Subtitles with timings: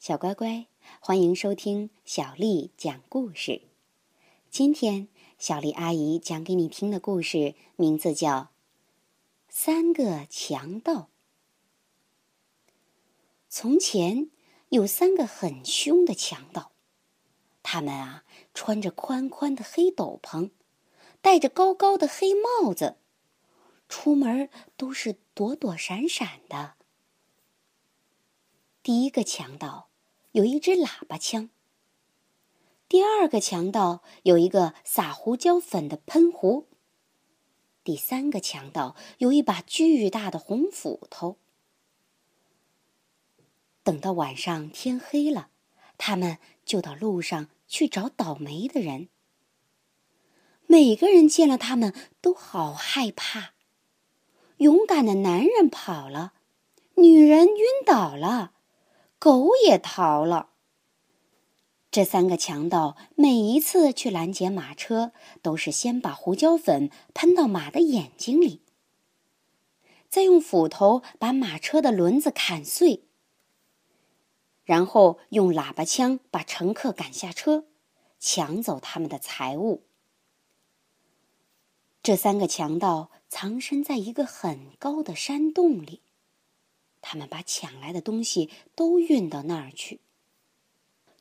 [0.00, 0.66] 小乖乖，
[0.98, 3.60] 欢迎收听小丽讲故事。
[4.48, 8.38] 今天，小丽阿姨讲给你听的故事名字叫
[9.50, 10.94] 《三个强盗》。
[13.50, 14.30] 从前
[14.70, 16.72] 有三个很凶的强盗，
[17.62, 18.24] 他们啊
[18.54, 20.48] 穿着宽宽的黑斗篷，
[21.20, 22.96] 戴着高高的黑帽子，
[23.86, 24.48] 出门
[24.78, 26.76] 都是躲躲闪闪的。
[28.82, 29.89] 第一个强盗。
[30.32, 31.50] 有一支喇叭枪。
[32.88, 36.68] 第二个强盗有一个撒胡椒粉的喷壶。
[37.82, 41.36] 第三个强盗有一把巨大的红斧头。
[43.82, 45.50] 等到晚上天黑了，
[45.98, 49.08] 他们就到路上去找倒霉的人。
[50.66, 53.54] 每个人见了他们都好害怕。
[54.58, 56.34] 勇敢的男人跑了，
[56.96, 58.52] 女人晕倒了。
[59.20, 60.48] 狗也逃了。
[61.90, 68.62] 这三个强盗每一次去拦截马车，都是先把胡椒粉喷到马的眼睛里，
[70.08, 73.04] 再用斧头把马车的轮子砍碎，
[74.64, 77.66] 然后用喇叭枪把乘客赶下车，
[78.18, 79.82] 抢走他们的财物。
[82.02, 86.00] 这三个强盗藏身在一个很高的山洞里。
[87.02, 90.00] 他们把抢来的东西都运到那儿去。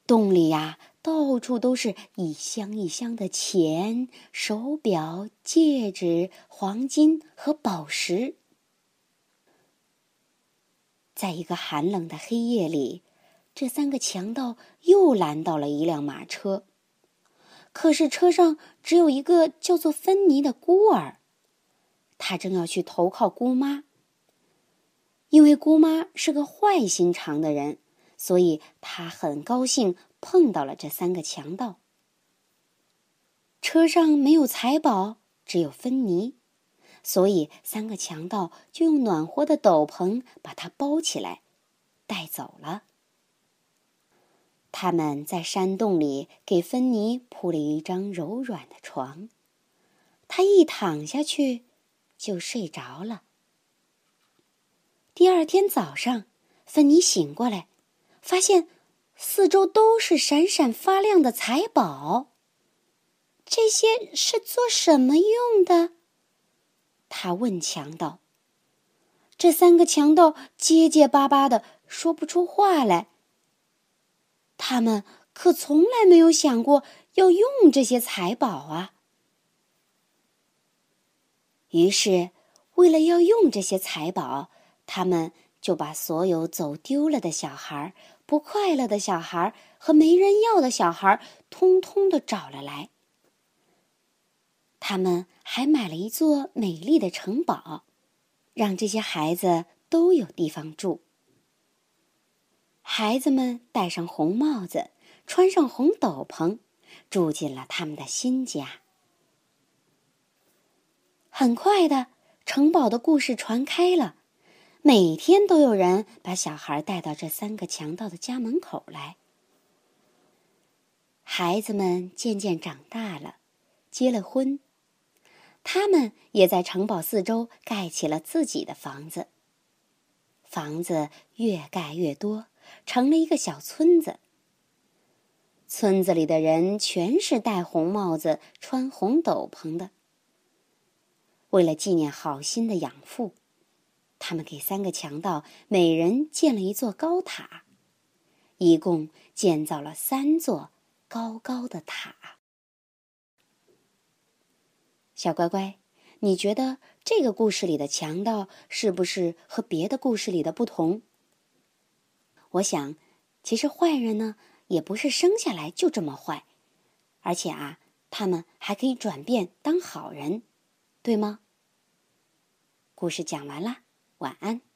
[0.05, 8.36] 洞里呀，到处都是一箱一箱的钱、手表、戒指、黄金和宝石。
[11.13, 13.03] 在一个寒冷的黑夜里，
[13.53, 16.64] 这三个强盗又拦到了一辆马车，
[17.71, 21.19] 可是车上只有一个叫做芬妮的孤儿，
[22.17, 23.83] 他正要去投靠姑妈。
[25.50, 27.80] 因为姑妈是个坏心肠的人，
[28.17, 31.80] 所以她很高兴碰到了这三个强盗。
[33.59, 36.36] 车上没有财宝，只有芬妮，
[37.02, 41.42] 所以三个强盗就用暖和的斗篷把她包起来，
[42.05, 42.83] 带走了。
[44.71, 49.30] 他们在山洞里给芬妮铺了一张柔软的床，
[50.27, 51.64] 她一躺下去
[52.20, 53.23] 就睡着了。
[55.19, 56.23] 第二天早上，
[56.65, 57.67] 芬妮醒过来，
[58.21, 58.69] 发现
[59.17, 62.27] 四周都是闪闪发亮的财宝。
[63.43, 65.91] 这些是做什么用的？
[67.09, 68.19] 他问强盗。
[69.37, 73.09] 这三个强盗结结巴巴的说不出话来。
[74.55, 75.03] 他们
[75.33, 76.85] 可从来没有想过
[77.15, 78.93] 要用这些财宝啊。
[81.71, 82.29] 于是，
[82.75, 84.49] 为了要用这些财宝。
[84.92, 87.94] 他们就把所有走丢了的小孩、
[88.26, 92.89] 不快乐的小孩和没人要的小孩，通通的找了来。
[94.80, 97.83] 他们还买了一座美丽的城堡，
[98.55, 101.04] 让这些孩子都有地方住。
[102.82, 104.89] 孩子们戴上红帽子，
[105.27, 106.58] 穿上红斗篷，
[107.11, 108.82] 住进了他们的新家。
[111.30, 112.08] 很快的，
[112.44, 114.16] 城堡的故事传开了。
[114.89, 119.17] 每天都有人把小孩带到这三个强盗的家门口来。
[121.22, 123.36] 孩子们渐渐长大了，
[123.92, 124.60] 结了婚，
[125.64, 129.27] 他们也在城堡四周盖起了自己的房子。
[130.44, 132.48] 房子越盖越多，
[132.88, 134.18] 成了一个小村子。
[135.68, 139.92] 村子里的人全是戴红帽子、穿红斗篷的。
[141.51, 143.36] 为了纪念好心的养父。
[144.19, 147.63] 他们给三个强盗每人建了一座高塔，
[148.57, 150.69] 一共建造了三座
[151.07, 152.38] 高高的塔。
[155.15, 155.79] 小乖乖，
[156.19, 161.01] 你觉得这个故事里的强盗是不是和别的故事里的不同？
[162.51, 162.95] 我想，
[163.44, 164.35] 其实坏人呢，
[164.67, 166.45] 也不是生下来就这么坏，
[167.21, 167.79] 而且啊，
[168.09, 170.44] 他们还可以转变当好人，
[171.01, 171.39] 对吗？
[172.95, 173.79] 故事讲完了。
[174.19, 174.69] 晚安。